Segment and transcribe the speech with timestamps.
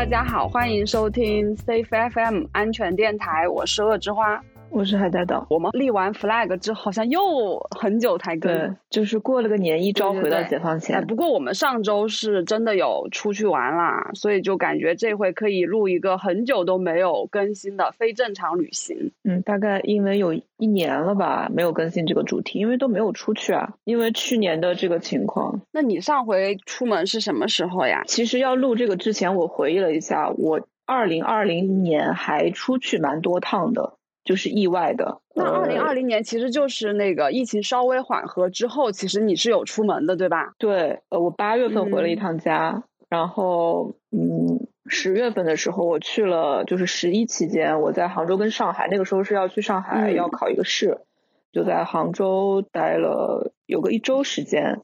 [0.00, 4.42] 大家好，欢迎收听 Safe FM 安全电台，我是恶之花。
[4.70, 5.46] 我是海带岛。
[5.50, 7.20] 我们立完 flag 之后，好像又
[7.76, 8.52] 很久才更。
[8.52, 10.96] 对，就是过了个年，一朝回到解放前。
[10.96, 19.10] 哎，不过我们上周是真的有出去玩啦，所以就感觉这回可以录一个很久都没有更新的非正常旅行。
[19.24, 23.74] 嗯，大概因为有一年了吧，没有更新这个主题，因为都没有出去啊。
[23.84, 25.60] 因为去年的这个情况。
[25.72, 28.04] 那你上回出门是什么时候呀？
[28.06, 33.94] 其实要录这个之前，我回忆了一下，我二零二零年还出去蛮多趟的。
[34.30, 35.20] 就是意外的。
[35.34, 40.54] 那二零二零年其实就是那个疫情稍微缓和之后，其实你是有出门的，对吧？
[40.56, 51.00] 对，呃，我八月份回了一趟家，然后嗯，十月份的时候我去了，就是十一期间我在杭州跟上海，那个时候是要去上海要考一个试，
[51.50, 54.80] 就在杭州待了有个一周时间，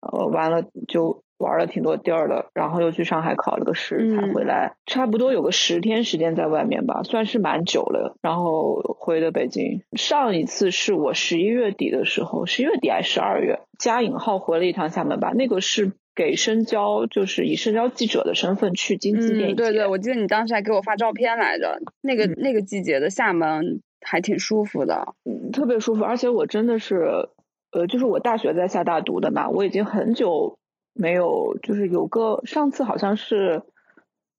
[0.00, 1.22] 呃，完了就。
[1.40, 8.14] 玩了挺多地儿的，然后又去上海考了个试才回来，差不多有个十天时间在外面吧，算是蛮久了。
[8.20, 15.32] 然后回的北京，上一次是我十一月底的时候，十一月底还是十二月，加引号回了一趟厦门吧。
[15.34, 21.80] 那个是给深交，就是以深交记者的身份去金鸡电影对对，我记得你当时还给我发照片来着。
[22.02, 26.04] 那个那个季节的厦门还挺舒服的，嗯特别舒服。
[26.04, 27.28] 而且我真的是，
[27.72, 30.58] 呃，就是我大学在厦大读的嘛，我已经很久。
[31.00, 33.62] 没有，就是有个上次好像是，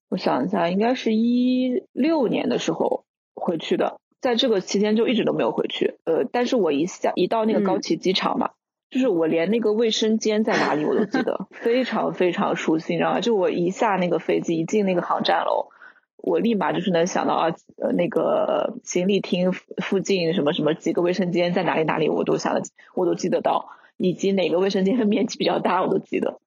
[0.10, 3.04] 我想一下，应该是一六年的时候
[3.34, 5.98] 回去的，在这个期间就一直都没有回去。
[6.04, 8.52] 呃，但是我一下一到那个高崎机场嘛，
[8.92, 13.22] 就是我连那个卫生间在哪里我都记得，非常非常熟悉，你知道吗？
[13.22, 15.70] 就我一下那个飞机，一进那个航站楼，
[16.18, 22.62] 我立马就是能想到啊，呃，那个行李厅附近什么什么几个卫生间在哪里哪里，我都想得
[22.94, 23.72] 我都记得到。
[24.04, 26.40] 以及哪个卫生间的面积比较大，我都记得，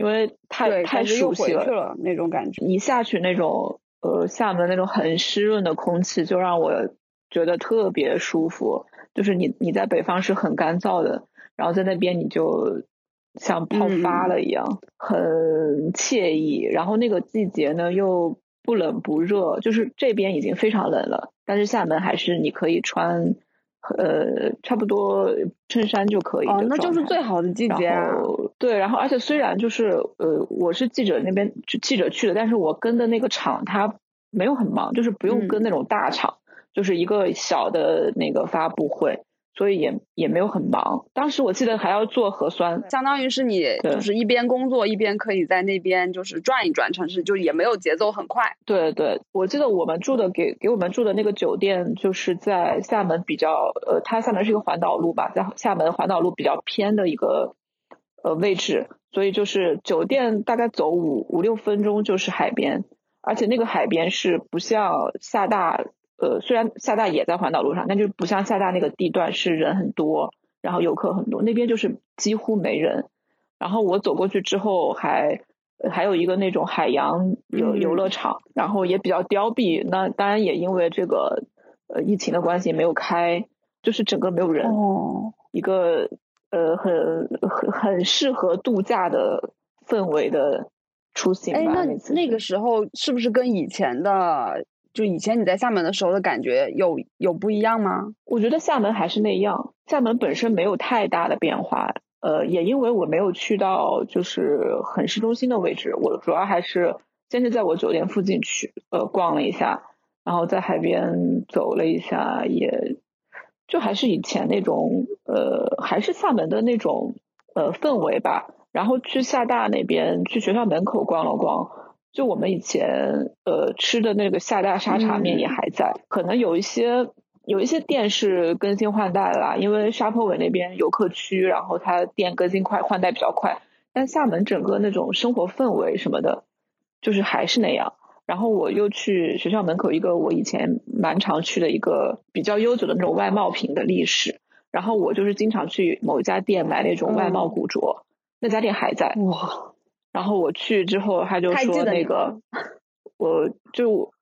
[0.00, 2.64] 因为太太熟悉了那种感觉。
[2.64, 6.72] 一下去那种呃厦门那种很湿润的空气，就让我
[7.28, 8.86] 觉得特别舒服。
[9.12, 11.24] 就是你你在北方是很干燥的，
[11.54, 12.82] 然后在那边你就
[13.34, 16.62] 像泡发了一样，很惬意。
[16.62, 23.34] 然后那个季节呢又不冷不热，就是这边已经非常冷了，但是厦门还是你可以穿。
[23.96, 25.30] 呃，差不多
[25.68, 26.46] 衬衫就可以。
[26.46, 28.12] 哦，那就是最好的季节啊。
[28.58, 31.52] 对，然后而且虽然就是呃，我是记者那边
[31.82, 33.94] 记者去的，但是我跟的那个厂他
[34.30, 36.36] 没有很忙，就是不用跟那种大厂，
[36.74, 39.22] 就是一个小的那个发布会。
[39.54, 48.56] 所以也也没有很忙，当时我记得还要做核酸，相当于是你就是一边工作一边可以在那边就是转一转城市，就也没有节奏很快。
[48.64, 57.56] 对对，我记得我们住的给给我们住的那个酒店就是在厦门比较呃，它厦门是一个环岛路吧，在厦门环岛路比较偏的一个
[58.22, 62.84] 呃位置，所以就是酒店大概走五五六分钟就是海边，
[63.20, 65.84] 而且那个海边是不像厦大。
[66.20, 73.06] 呃，虽然厦大也在环岛路上，但就不像厦大那个地段是人很多，然后游客很多，那边就是几乎没人。
[73.58, 75.40] 然后我走过去之后，还
[75.90, 79.82] 还有一个那种海洋游游乐场，然后也比较凋敝。
[79.88, 81.44] 那当然也因为这个
[81.88, 83.46] 呃疫情的关系没有开，
[83.82, 84.70] 就是整个没有人。
[84.70, 86.10] 哦，一个
[86.50, 89.54] 呃很很很适合度假的
[89.86, 90.68] 氛围的
[91.14, 91.60] 出行吧。
[91.60, 94.66] 哎，那那个时候是不是跟以前的？
[94.92, 98.12] 就以前你在厦门的时候的感觉有有不一样吗？
[98.24, 101.94] 我觉得厦门还是那样，厦门本身没有太大的变化。
[102.20, 106.96] 呃，也因为我没有去到就是很市中心的位置，我主要还是
[107.30, 109.84] 先是在我酒店附近去呃逛了一下，
[110.22, 112.96] 然后在海边走了一下，也
[113.66, 117.14] 就还是以前那种呃还是厦门的那种
[117.54, 118.48] 呃氛围吧。
[118.72, 121.70] 然后去厦大那边去学校门口逛了逛。
[122.12, 127.08] 就我们以前呃吃的那个厦大沙茶面也还在，可能有一些
[127.44, 133.62] 有一些店是更新换代啦，因为沙坡尾那边游客区，然后它店更新快，换代比较快。
[133.92, 136.44] 但厦门整个那种生活氛围什么的，
[137.00, 137.94] 就是还是那样。
[138.26, 144.40] 然后我又去学校门口一个我以前蛮常去的一个比较悠久的那种外贸品的历史，
[144.70, 148.04] 然后我就是经常去某一家店买那种外贸古着，
[148.38, 149.14] 那家店还在。
[149.16, 149.69] 哇。
[150.12, 152.40] 然后我去之后，他就说那个，
[153.16, 154.12] 我就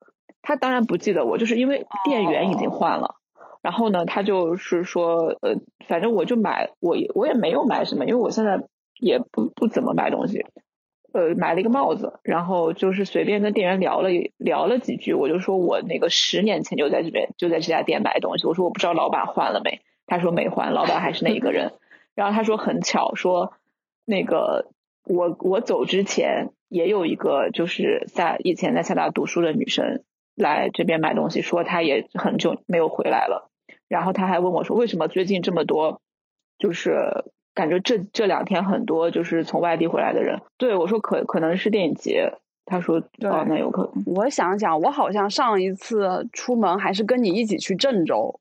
[0.41, 3.15] 他当然不记得我，就是因为店员已经换了。
[3.61, 5.55] 然后呢，他就是说，呃，
[5.87, 8.63] 反正我就买，我也我也没有买什么，因为我现在
[8.99, 10.45] 也不不怎么买东西。
[11.11, 21.73] 呃，买了一个帽子，然后就是随便跟店员聊了聊了几句，我就说我那个十年前就在这边就在这家店买东西，我说我不知道老板换了没，他说没换，老板还是那一个人。
[22.13, 23.53] 然后他说很巧，说
[24.05, 24.67] 那个。
[25.05, 30.03] 我我走之前，也有一个就是在以前在厦大读书的女生
[30.35, 33.49] 来这边买东西，说她也很久没有回来了。
[33.87, 36.01] 然后她还问我说，为什么最近这么多，
[36.57, 40.41] 就是感觉这这两天很多就是从外地回来的人。
[40.57, 42.33] 对我说，可可能是电影节。
[42.65, 44.03] 他说，哦，那有可能。
[44.05, 48.39] 我想想，我好像上一次出门还是跟你一起去郑州，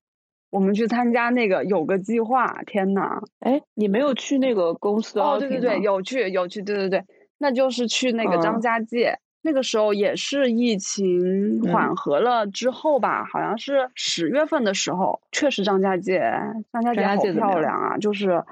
[0.50, 2.62] 我们去参加那个有个计划。
[2.66, 5.38] 天呐，哎，你没有去那个公司哦？
[5.38, 7.04] 对对对，有去有去，对对对。
[7.38, 16.20] 那就是去那个张家界，那个时候也是疫情缓和了之后吧，好像是十月份的时候，确实张家界，
[16.72, 18.42] 张家界好漂亮啊，就是，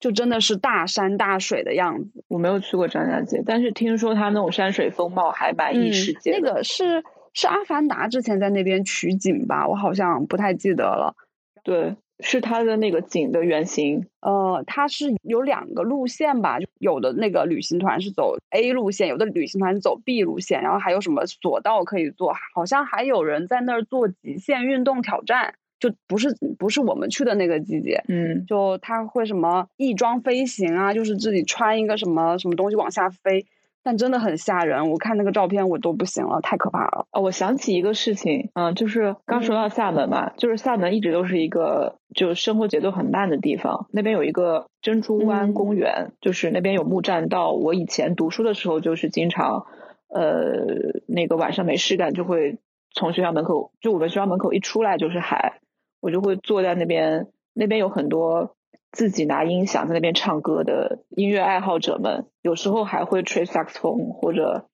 [0.00, 2.24] 就真的是大山大水的样子。
[2.26, 6.32] 我没有去过张家界，但是听说它那种山水风貌还蛮异世界。
[6.32, 11.14] 那个是是阿凡达之前在那边取景吧，我好像不太记得了。
[11.62, 11.96] 对。
[12.22, 33.46] 是它的那个景的原型，呃，它是有两个路线吧，有的那个旅行团是走 A 路线，有的旅行团是走 B 路线，然后还有什么索道可以做，好像还有人在那儿做极限运动挑战，就不是不是我们去的那个季节，嗯，就他会什么翼装飞行啊，就是自己穿一个什么什么东西往下飞。
[33.82, 37.06] 但真的很吓人，我看那个照片我都不行了，太可怕了。
[37.12, 43.86] 哦，我想起一个事情，嗯，就是刚说到厦门嘛，就是厦门一直都是一个就生活节奏很慢的地方。
[43.90, 47.52] 那边有一个珍珠湾公园，就是那边有木栈道。
[47.52, 49.64] 我以前读书的时候，就是经常，
[50.08, 52.58] 呃，那个晚上没事干，就会
[52.94, 55.60] 从学校门口，就我们学校门口一出来就是海，
[56.00, 58.56] 我就会坐在那边，那边有很多。
[58.92, 64.66] 自己拿音响在那边唱歌的音乐爱好者们，有时候还会吹萨克斯风或者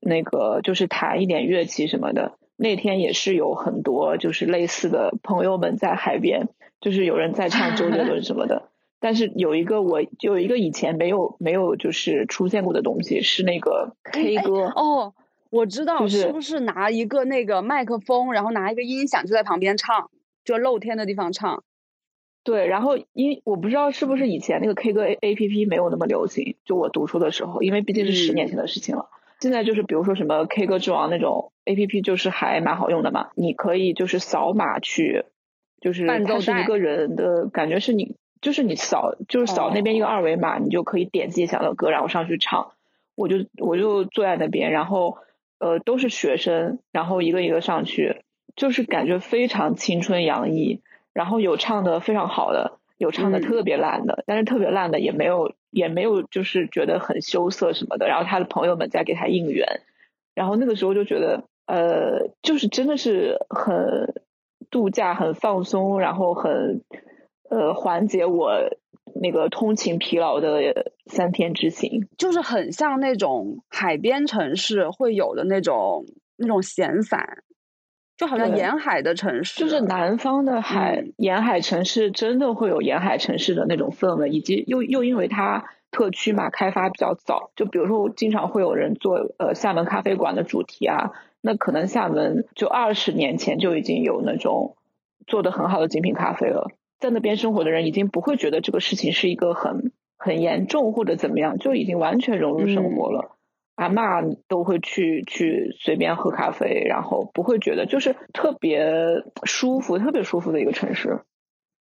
[0.00, 2.38] 那个就是弹一点乐器什么的。
[2.56, 6.48] 那天也是有很多就是类似的朋友们在海边，
[6.80, 8.68] 就是有人在唱周杰伦什么的。
[9.00, 15.14] 但是有一个我有一个以前没有没有就是出现过的东西是那个 K 歌哦，
[15.50, 20.10] 我知道是不是拿一个那个麦克风，然后拿一个音响就在旁边唱，
[20.44, 21.64] 就露天的地方唱。
[22.44, 29.08] 对，然后因我不知道是不是以前那个 K 歌 A A P P 没有那么流行，就我读书的时候，因为毕竟是十年前的事情了。
[29.40, 33.30] 现在就是比如说什么 K 歌之王那种 A P P，就是还蛮好用的嘛。
[33.34, 35.24] 你可以就是扫码去，
[35.80, 42.72] 就是它是一个人的感觉是你，就是你扫就是扫那边一个二维码，你就可以点自己想要的歌，然后上去唱。
[43.14, 45.18] 我就我就坐在那边，然后
[45.58, 48.22] 呃都是学生，然后一个一个上去，
[48.56, 50.80] 就是感觉非常青春洋溢。
[51.12, 58.06] 然后有唱的非常好的，有唱的特别烂的，但是特别烂的也没有，也没有就是觉得很羞涩什么的。
[58.08, 59.80] 然后他的朋友们在给他应援，
[60.34, 64.14] 然后那个时候就觉得，呃，就是真的是很
[64.70, 66.82] 度假、很放松，然后很
[67.50, 68.52] 呃缓解我
[69.20, 76.06] 那个通勤疲劳的三天之行，就是很像那种海边城市会有的那种
[76.36, 77.42] 那种闲散。
[78.16, 87.50] 就好像沿海的城市，就是南方的海沿海城市，真的会有沿海城市的那种氛围，以及又又因为它特区嘛，开发比较早。
[87.56, 94.76] 就比如说，经常会有人做呃厦门咖啡馆的主题啊，那可能厦门就二十年前就已经有那种
[95.26, 96.70] 做的很好的精品咖啡了，
[97.00, 103.36] 在那边生活的人已经不会觉得这个事情是一个很很严重或者怎么样，就已经完全融入生活了。
[103.74, 108.84] 阿妈都会去去随便喝咖啡，然后不会觉得就是特别
[109.44, 111.20] 舒服、特别舒服的一个城市，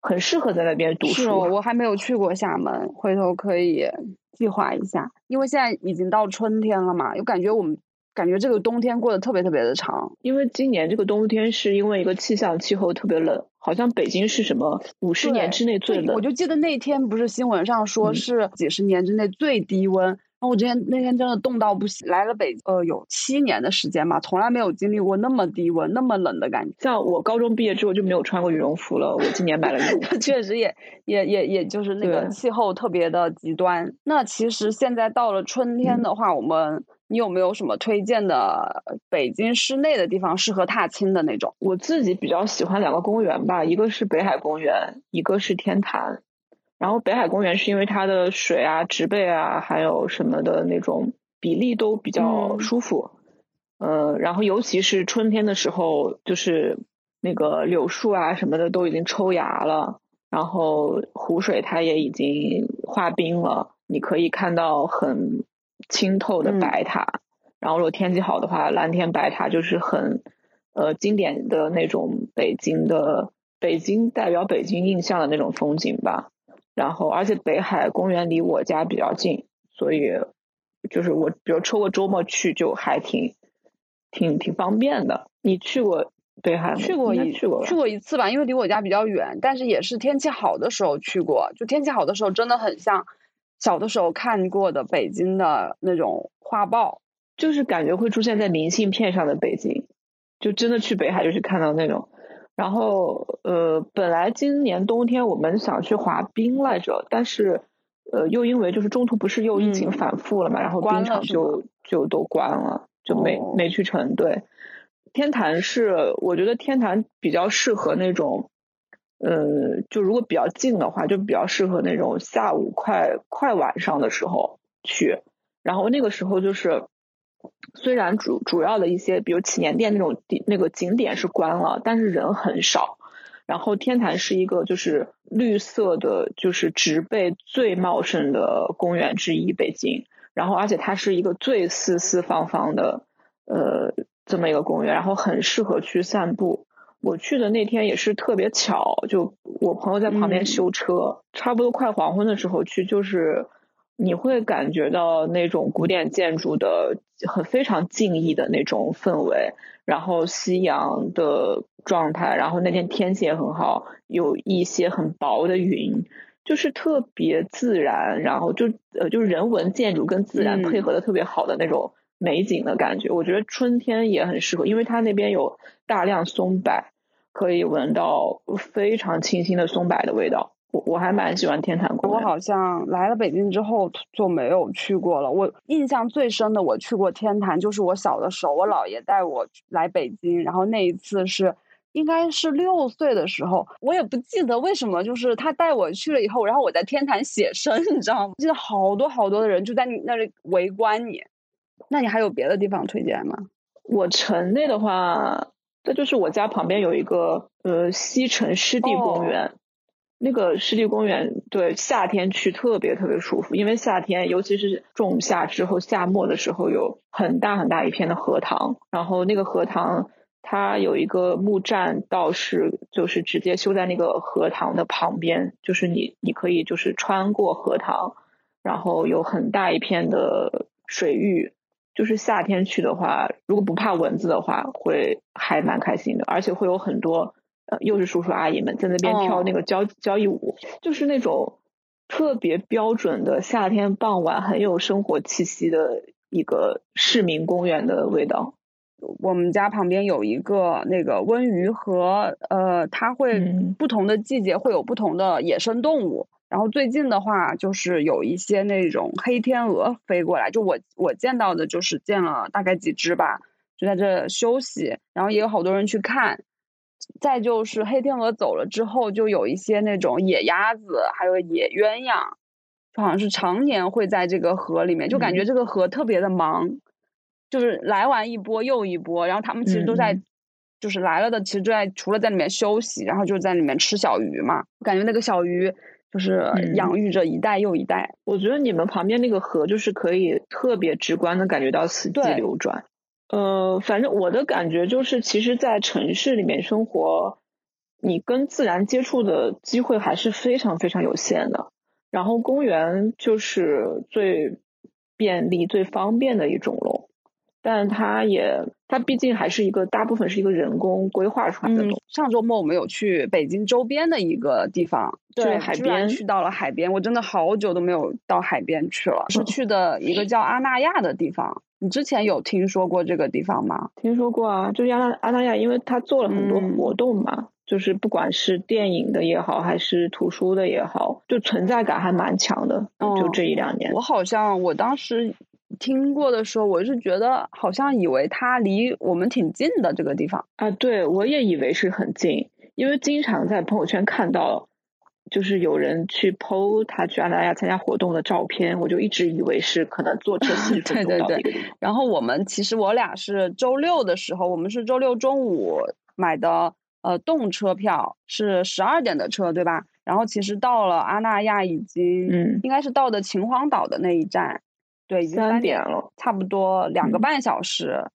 [0.02, 1.38] 很适合在那边读书。
[1.40, 3.86] 我还没有去过厦门，回头可以
[4.32, 5.12] 计划一下。
[5.28, 7.78] 因为现在已经到春天了嘛，又感觉我们
[8.13, 10.13] 感觉这个冬天过得特别特别的长。
[10.22, 16.16] 因为今年这个冬天是因为一个气象气候特别冷，好像北京是什么五十年之内最冷。
[16.16, 20.18] 我就记得那天不是新闻上说是几十年之内最低温。
[20.47, 26.73] 我之前那天真的冻到不行，来了北呃有七年的时间嘛，从来没有经历过那么低温、那么冷的感觉。
[26.79, 30.17] 像我高中毕业之后就没有穿过羽绒服了，我今年买了羽绒服。
[30.21, 33.93] 确实也也也也就是那个气候特别的极端。
[34.03, 41.55] 那其实现在到了春天的话，我们你有没有什么推荐的北京市内的地方适合踏青的那种？
[41.59, 46.21] 我自己比较喜欢两个公园吧，一个是北海公园，一个是天坛。
[46.84, 53.12] 然后北海公园是因为它的水啊、植被啊，还有什么的那种比例都比较舒服，
[53.78, 56.80] 呃，然后尤其是春天的时候，就是
[57.22, 65.46] 那个柳树啊什么的都已经抽芽了，然后湖水它也已经化冰了，你可以看到很
[65.88, 67.22] 清透的白塔，
[67.62, 70.22] 然后如果天气好的话，蓝天白塔就是很
[70.74, 76.32] 呃经典的那种北京的北京代表北京印象的那种风景吧。
[76.75, 80.12] 然后，而且北海公园离我家比较近，所以
[80.89, 83.36] 就是我比如抽个周末去就还挺
[84.12, 85.27] 挺挺方便的。
[85.42, 86.12] 你去过
[86.42, 86.75] 北海吗？
[86.77, 91.51] 去过一去过去过一次吧，因为离我家比较远，但是也是天气好的时候去过。
[91.56, 93.06] 就天气好的时候，真的很像
[93.60, 97.01] 小的时候看过的北京的那种画报，
[97.38, 99.86] 就是感觉会出现在明信片上的北京。
[100.39, 102.10] 就真的去北海，就是看到那种。
[102.55, 107.62] 然后呃，本来今年冬天我们想去滑冰来着，但是
[108.12, 114.15] 呃，又因为就是中途不是又疫情反复了嘛，然后冰场就就都关了，就没没去成。
[114.15, 114.43] 对，
[115.13, 118.51] 天坛是我觉得天坛比较适合那种，
[119.17, 125.24] 呃，就如果比较近的话，就比较适合那种下午快快晚上的时候去，
[125.63, 126.83] 然后那个时候就是。
[127.75, 132.97] 虽然主主要的一些，比如祈年殿那种地那个景点是关了，但是人很少。
[133.45, 140.05] 然后天坛是一个就是绿色的，就是植被最茂盛的公园之一，北京。
[140.33, 143.05] 然后而且它是一个最四四方方的
[143.45, 143.93] 呃
[144.25, 146.67] 这么一个公园，然后很适合去散步。
[147.01, 153.47] 我去的那天也是特别巧，就我朋友在旁边修车，差不多快黄昏的时候去，就是。
[153.95, 156.97] 你会感觉到那种古典建筑的
[157.27, 159.53] 很非常静谧的那种氛围，
[159.85, 166.05] 然后夕阳的状态，然后那天天气也很好，有一些很薄的云，
[166.43, 173.09] 就是特别自然，然后就呃就是人文建筑跟自然配合的特别好的那种美景的感觉。
[173.09, 176.85] 我觉得春天也很适合，因为它那边有大量松柏，
[177.31, 180.55] 可以闻到非常清新的松柏的味道。
[180.74, 182.20] 我我还蛮喜欢天坛公园。
[182.20, 185.30] 我好像来了北京之后就没有去过了。
[185.30, 191.56] 我印象最深的，我去过天坛，就是我小的时候，我姥爷带我来北京，然后那一次是
[191.92, 198.34] 应该是六岁的时候，我也不记得为什么，就是他带我去了以后，然后我在天坛写生，你知道吗？
[198.39, 201.22] 记得好多好多的人就在你那里围观你。
[201.88, 203.38] 那你还有别的地方推荐吗？
[203.84, 205.50] 我城内的话，
[205.84, 209.51] 这就是我家旁边有一个呃西城湿地公园。
[210.25, 220.10] 那个湿地公园，对夏天去特别特别舒服，因为夏天，尤其是仲夏之后夏末的时候，有很大很大一片的荷塘，然后那个荷塘
[220.42, 228.15] 它有一个木栈道是就是直接修在那个荷塘的旁边，就是你你可以就是穿过荷塘，
[228.63, 231.51] 然后有很大一片的水域，
[231.96, 237.36] 就是夏天去的话，如果不怕蚊子的话，会还蛮开心的，而且会有很多。
[237.65, 241.60] 呃，又是叔叔阿姨们在那边跳那个交交谊舞，就是那种
[242.08, 248.55] 特别标准的夏天傍晚很有生活气息的一个市民公园的味道。
[249.20, 253.39] 我们家旁边有一个那个温榆河，呃，它会
[253.77, 256.27] 不同的季节会有不同的野生动物。
[256.48, 263.41] 然后最近的话，就是有一些那种黑天鹅飞过来，就我我见到的就是见了大概几只吧，
[263.77, 266.43] 就在这休息，然后也有好多人去看。
[267.19, 270.83] 再就是黑天鹅走了之后，就有一些那种野鸭子，
[271.15, 272.33] 还有野鸳鸯，
[272.93, 276.79] 就好像是常年会在这个河里面，就感觉这个河特别的忙，
[277.50, 280.19] 就是来完一波又一波，然后他们其实都在，
[280.79, 285.74] 就是来了的其实就在除了在里面休息，然后就在里面吃小鱼嘛，感觉那个小鱼
[286.12, 288.15] 就是养育着一代又一代。
[288.24, 292.86] 我觉得你们旁边那个河就是可以特别直观的感觉到四季流转。
[293.34, 297.40] 呃，反正我的感觉就是，其实，在城市里面生活，
[298.00, 301.72] 你跟自然接触的机会还是非常非常有限的。
[302.12, 304.60] 然后，公园就是最
[305.18, 307.10] 便利、最方便的一种喽。
[307.63, 311.86] 但它也，它毕竟还是一个大部分是一个人工规划出来的。
[312.08, 316.94] 上周末我们有去北京周边的一个地方，对，海边去到了海边。
[316.94, 321.63] 我真的好久都没有到海边去了，是去的一个叫阿那亚的地方。
[321.84, 323.90] 你之前有听说过这个地方吗？
[323.98, 332.88] 听说过啊，就是阿那阿那亚，因为他做了很多活动嘛，就是不管是电影的也好，还是图书的也好，就存在感还蛮强的。
[333.20, 335.36] 就这一两年，我好像我当时
[335.78, 344.70] 听过的时候，我是觉得好像以为它离我们挺近的这个地方啊，对我也以为是很近，因为经常在朋友圈看到。
[345.34, 351.75] 就是有人去 PO 他去阿那亚参加活动的照片，我就一直以为是可能坐车四十分钟到一个地方。
[351.80, 355.80] 然后我们其实我俩是周六的时候，我们是周六中午
[356.16, 359.86] 买的呃动车票，是十二点的车，对吧？
[360.06, 364.62] 然后其实到了阿那亚已经，嗯，应该是到的秦皇岛的那一站，
[365.08, 368.06] 对，已经三点了，差不多两个半小时，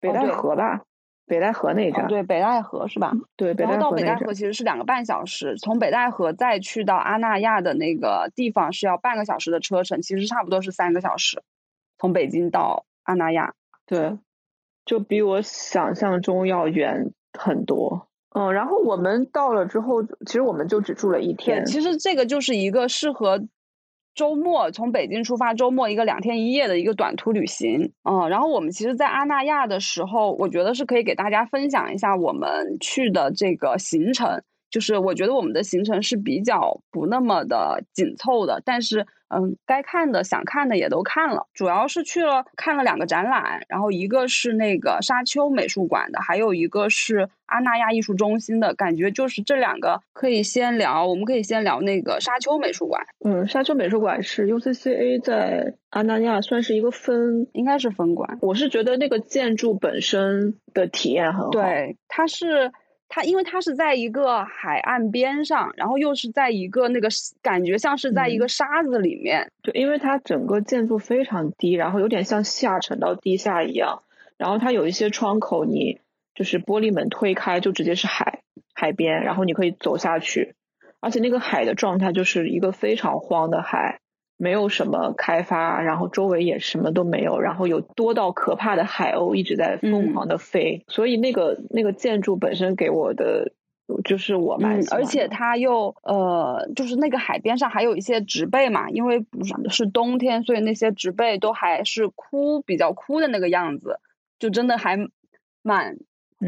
[0.00, 0.82] 北戴河吧。
[1.28, 3.12] 北戴河那一站，对北戴河是吧？
[3.36, 11.42] 对，然后到北戴河其实是两个半小时，从北戴河再去到阿那亚的那个地方是要半个小时的车程，其实差不多是三个小时。
[11.98, 13.54] 从北京到阿那亚。
[13.86, 14.18] 对，
[14.84, 18.08] 就比我想象中要远很多。
[18.34, 21.64] 嗯，然后我们到了之后，其实我们就只住了一天。
[21.64, 23.42] 其实这个就是一个适合
[24.18, 27.92] 周末从北京出发，周末一个两天一夜的一个短途旅行。
[28.02, 34.42] 嗯，然后我们其实，在阿那亚的时候，我觉得是可以给大家分享一下我们去的这个行程。
[34.70, 41.46] 就是我觉得我们的行程是比较不那么的紧凑的，但是嗯，该看的、想看的也都看了。
[41.54, 48.74] 主要是去了看了两个展览，然后一个是那个沙丘美术馆的，还有一个是阿那亚艺术中心的。
[48.74, 53.02] 感觉就是这两个可以先聊，我们可以先聊那个沙丘美术馆。
[53.24, 58.38] 嗯，沙丘美术馆是 UCCA 在阿那亚算是一个分，应该是分馆。
[58.40, 62.72] 我是觉得那个建筑本身的体验很好，对，它是。
[63.08, 67.08] 它因为它是在一个海岸边上，然后又是在一个那个
[67.42, 69.50] 感觉像是在一个沙子里面。
[69.62, 74.02] 对，因为它整个建筑非常低，然后有点像下沉到地下一样。
[74.36, 76.00] 然后它有一些窗口，你
[76.34, 78.42] 就是玻璃门推开就直接是海
[78.74, 80.54] 海边，然后你可以走下去。
[81.00, 84.00] 而且那个海的状态就是一个非常荒的海。
[84.40, 93.52] 没有什么开发，然后周围也什么都没有，然后有多到可怕的海鸥一直在疯狂的飞，所以那个那个建筑本身给我的
[94.04, 103.98] 就是我蛮，而且它又呃，就是那个海边上还有一些植被嘛，因为不是是冬天，所以那些植被都还是枯，比较枯的那个样子，
[104.38, 104.96] 就真的还
[105.62, 105.96] 蛮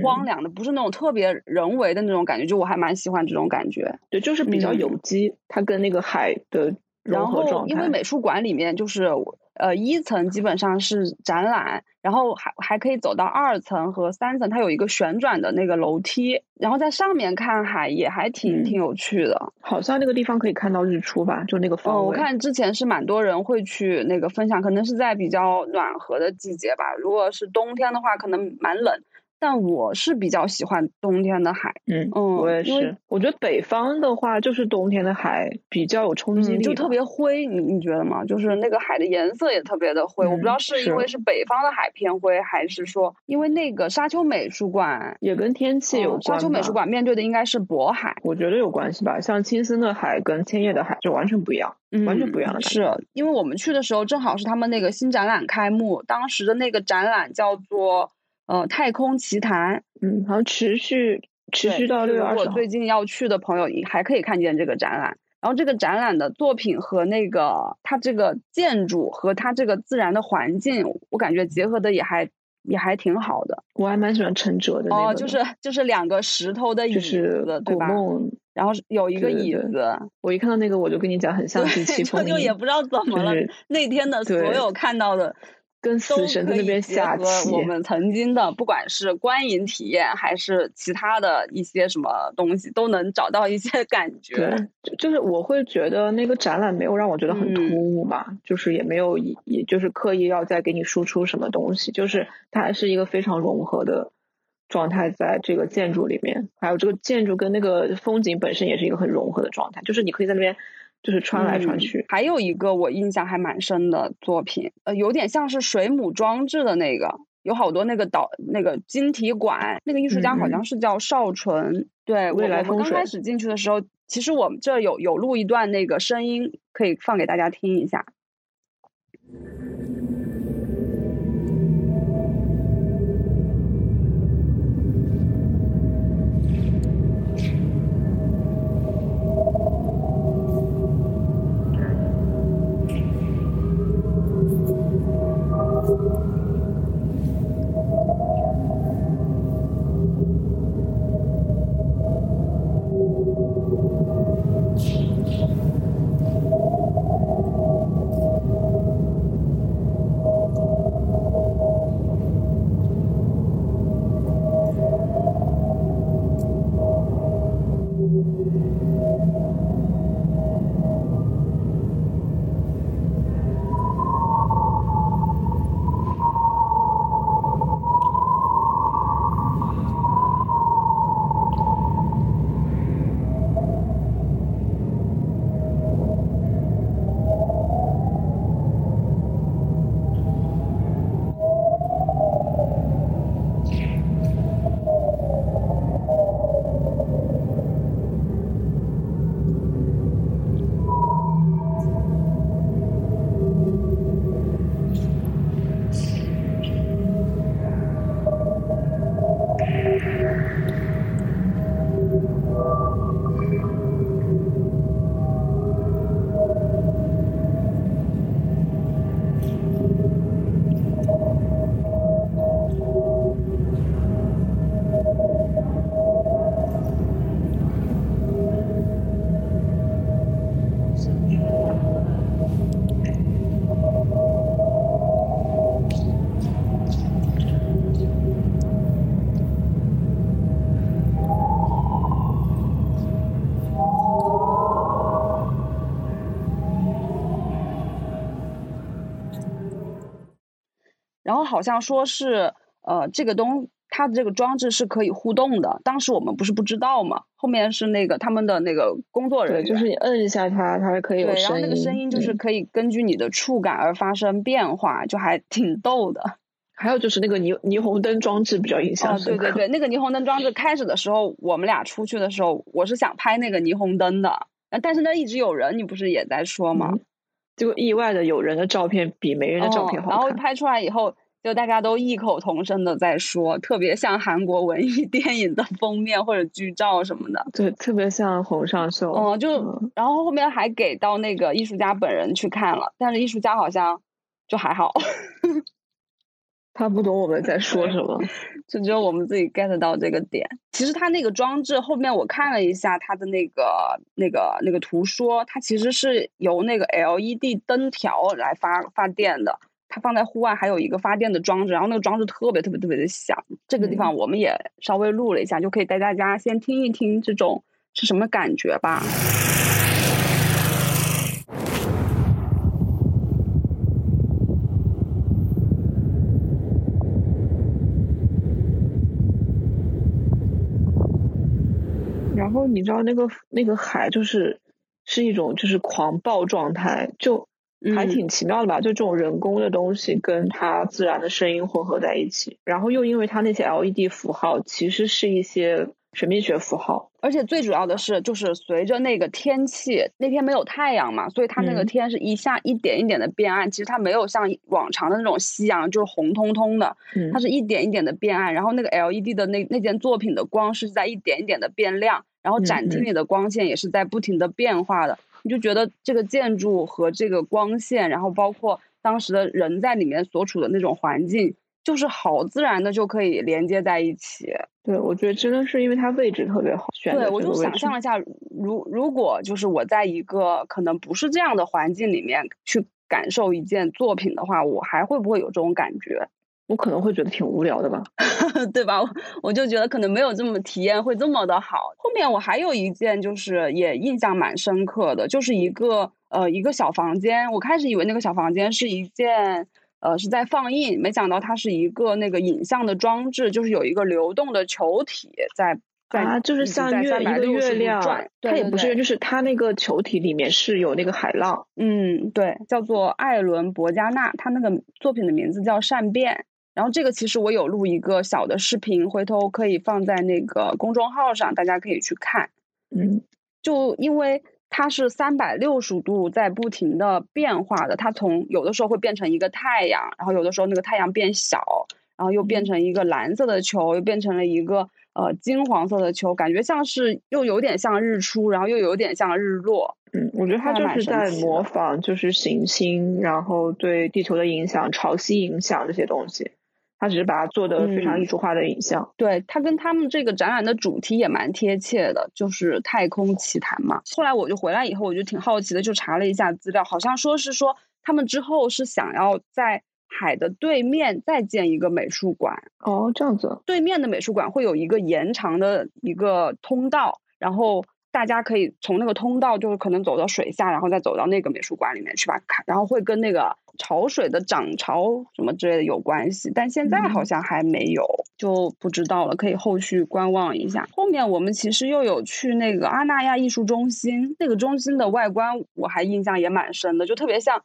[0.01, 6.77] 荒凉的，不是那种特别人为的那种感觉，就我还蛮喜欢这种感觉，对，就是比较有机，它跟那个海的。
[7.11, 9.09] 然后，因为美术馆里面就是
[9.55, 19.53] 呃一层基本上是展览，然后还还可以走到二层和三层，它有一个旋转的那个楼梯，然后在上面看海也还挺挺有趣的。
[19.61, 21.45] 好像那个地方可以看到日出吧？
[21.45, 22.07] 就那个方位。
[22.07, 26.95] 我看之前是蛮多人会去那个分享，可能是在比较暖和的季节吧。
[26.99, 29.03] 如果是冬天的话，可能蛮冷。
[29.41, 32.95] 但我是比较喜欢冬天的海，嗯嗯，我也是。
[33.09, 37.47] 我觉得北方的话，就是冬天的海比较有冲击力，就特别灰。
[37.47, 38.23] 你你觉得吗？
[38.27, 40.27] 就是那个海的颜色也特别的灰。
[40.27, 46.23] 我不知道是因为是北方的海偏灰，还是说因为那个沙丘美术馆也跟天气有关。
[46.23, 49.19] 沙丘美术馆面对的应该是渤海，我觉得有关系吧。
[49.21, 51.75] 像青森的海跟千叶的海就完全不一样，
[52.07, 52.61] 完全不一样的。
[52.61, 58.11] 是因为我们去的时候正好是他们那个新展览开幕，当时的那个展览叫做。
[58.51, 65.19] 呃，太空奇谈，嗯，好像持续持续到六月二十如果最近要去的朋友，你还可以看见这个展览。
[65.41, 72.29] 然后这个展览的作品和那个它这个建筑和它这个自然的环境，我感觉结合的也还
[72.63, 73.63] 也还挺好的。
[73.75, 77.87] 我还蛮喜欢陈哲的哦，就是就是两个石头的椅子，对吧？
[78.53, 83.33] 然后有一个椅子，我一看到那个我就跟你讲，很像第七封就也不知道怎么了，
[83.69, 85.37] 那天的所有看到的。
[85.81, 87.51] 跟死神在那边下棋。
[87.51, 94.69] 我们曾经的，不管是观影体验还是其他的一些什么东西，都能找到一些 感觉。
[94.83, 104.13] 对，就是我会觉得那个展览没有让我觉得很突兀吧，就是也没有，也就是刻意要再给你输出什么东西，就是它还是一个非常融合的
[104.69, 110.57] 状态，在这个建筑里面，还有这个建筑跟那个风景本身也是一个很融合的状态，就是你可以在那边。
[111.03, 121.89] 就是穿来穿去，还有一个我印象还蛮深的作品，呃，有点像是水母装置的那个，有好多那个导那个晶体管，那个艺术家好像是叫邵纯。
[122.05, 128.05] 对，未来我们刚开始进去的时候，其实我们这有有录一段那个声音，可以放给大家听一下。
[251.51, 266.39] 好像说是呃这个东它的这个装置是可以互动的，当时我们不是不知道嘛，后面是那个他们的那个工作人员，就是你摁一下它，它是可以有声音，然后那个声音就是可以根据你的触感而发生变化，就还挺逗的。
[266.73, 269.45] 还有就是那个霓霓虹灯装置比较印象深刻。
[269.45, 274.47] 对对对，那个霓虹灯装置开始的时候，我们俩出去的时候，我是想拍那个霓虹灯的，
[274.81, 276.95] 但是那一直有人，你不是也在说吗？
[277.57, 280.19] 结果意外的有人的照片比没人的照片好看。
[280.19, 287.47] 然后拍出来以后，就大家都异口同声的在说，特别像韩国文艺 电影的封面或者剧照什么的。
[287.53, 289.13] 对，特别像洪尚秀。
[289.13, 294.03] 嗯，就然后后面还给到那个艺术家本人去看了，但是艺术家好像
[294.47, 294.93] 就还好。
[296.73, 298.19] 他不懂我们在说什么，
[298.69, 300.49] 就只有我们自己 get 到这个点。
[300.73, 309.59] 其实他那个装置后面我看了一下他的那个那个那个图说，它其实是由那个 LED 灯条来发发电的。
[309.93, 313.45] 它放在户外还有一个发电的装置，然后那个装置特别特别特别的响。
[313.67, 319.03] 这个地方我们也稍微录了一下，就可以带大家先听一听这种是什么感觉吧。
[332.37, 334.61] 然后你知道那个那个海就是
[335.05, 337.49] 是一种就是狂暴状态，就
[337.95, 338.81] 还挺奇妙的吧？
[338.81, 345.89] 就这种人工的东西跟它自然的声音混合在一起，然后又因为它那些 LED 符号其实是一些。
[346.13, 353.71] 神秘学符号，而且最主要的是，就是随着那个天气，那天没有太阳嘛，所以它那个天是一下一点一点的变暗。
[353.71, 356.97] 其实它没有像往常的那种夕阳，就是红彤彤的，
[357.33, 358.53] 它是一点一点的变暗。
[358.53, 365.17] 然后那个 LED 的那那件作品的光是在一点一点的变亮，然后展厅里的光线也是在不停的变化的。
[365.43, 371.55] 你就觉得这个建筑和这个光线，然后包括当时的人在里面所处的那种环境。
[371.83, 374.53] 就是好自然的就可以连接在一起。
[374.85, 377.17] 对，我觉得真的是因为它位置特别好选。
[377.17, 378.19] 对，我就想象了一下，
[378.51, 386.29] 如如果就是我在一个可能不是这样的环境里面去感受一件作品的话，我还会不会有这种感觉？
[386.71, 388.03] 我可能会觉得挺无聊的吧，
[388.73, 389.03] 对吧？
[389.43, 391.77] 我就觉得可能没有这么体验会这么的好。
[391.99, 397.51] 后面我还有一件就是也印象蛮深刻的，就是一个呃一个小房间。
[397.53, 399.67] 我开始以为那个小房间是一件。
[400.03, 405.79] 呃，是在放映，没想到它是一个那个影像的装置，就是有一个流动的球体在
[406.09, 408.01] 在，啊，就是像月一个月亮，
[408.41, 416.35] 它也不是，就是它那个球体里面是有那个海浪，嗯，对，叫做艾伦博加纳，他那个作品的名字叫《善变》，
[416.75, 422.51] 然后这个其实我有录一个小的视频，回头可以放在那个公众号上，大家可以去看，
[422.91, 423.23] 嗯，
[423.63, 424.43] 就因为。
[424.73, 439.97] 它是三百六十度在不停的变化的，它从有的时候会变成一个太阳，然后有的时候那个太阳变小，然后又变成一个蓝色的球，又变成了一个呃金黄色的球，感觉像是又有点像日出，然后又有点像日落。
[440.13, 446.53] 嗯，我觉得它就是在模仿，就是行星，然后对地球的影响、潮汐影响这些东西。
[447.01, 454.03] 他只是把它做的非常艺术化的影像，对他跟他们这个展览的主题也蛮贴切的，就是太空奇谈嘛。
[454.15, 462.63] 后来我就回来以后，我就挺好奇的，就查了一下资料，好像说是说他们之后是想要在海的对面再建一个美术馆。
[462.81, 467.85] 哦，这样子，对面的美术馆会有一个延长的一个通道，然后。
[468.13, 478.05] 大家可以从那个通道，就是可能走到水下，然后再走到那个美术馆里面去吧，看，然后会跟那个潮水的涨潮什么之类的有关系，但现在好像还没有，
[478.37, 480.89] 就不知道了，可以后续观望一下。
[480.93, 487.63] 后面我们其实又有去那个阿那亚艺术中心，那个中心的外观我还印象也蛮深的，就特别像，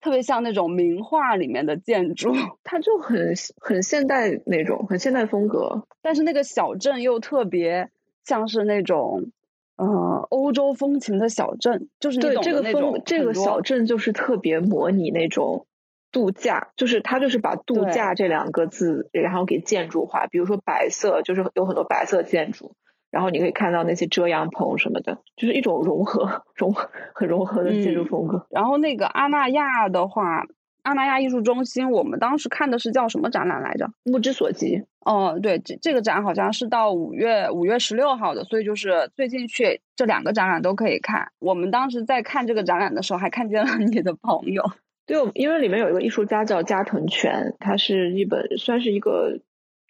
[0.00, 2.32] 特别像那种名画里面的建筑，
[2.64, 7.90] 它就很很现代那种，很现代风格，但是那个小镇又特别
[8.24, 9.30] 像是那种。
[9.76, 15.66] 呃，欧洲风情的小镇，就是对这个风，这个小镇就是特别模拟那种
[16.12, 22.74] 度假，就是它就是把度假这两个字，然后给建筑化，比如说白色，就是有很多白色建筑，
[23.10, 26.74] 然后你可以看到那些遮阳棚什么的，就是一种融合融
[27.14, 28.46] 很融合的建筑风格。
[28.50, 30.44] 然后那个阿那亚的话。
[30.82, 33.90] 阿那亚艺术中心，我们当时看的是叫什么展览来着？
[34.04, 34.82] 目之所及。
[35.04, 41.32] 哦，对，这这个展好像是到五月五月十六号的，所以就是最近去这两个展览都可以看。
[41.38, 44.62] 我们当时在看这个展览的时候，还看见了你的朋友。
[45.06, 49.40] 对，因为里面有一个艺术家叫加藤全，他是一本算是一个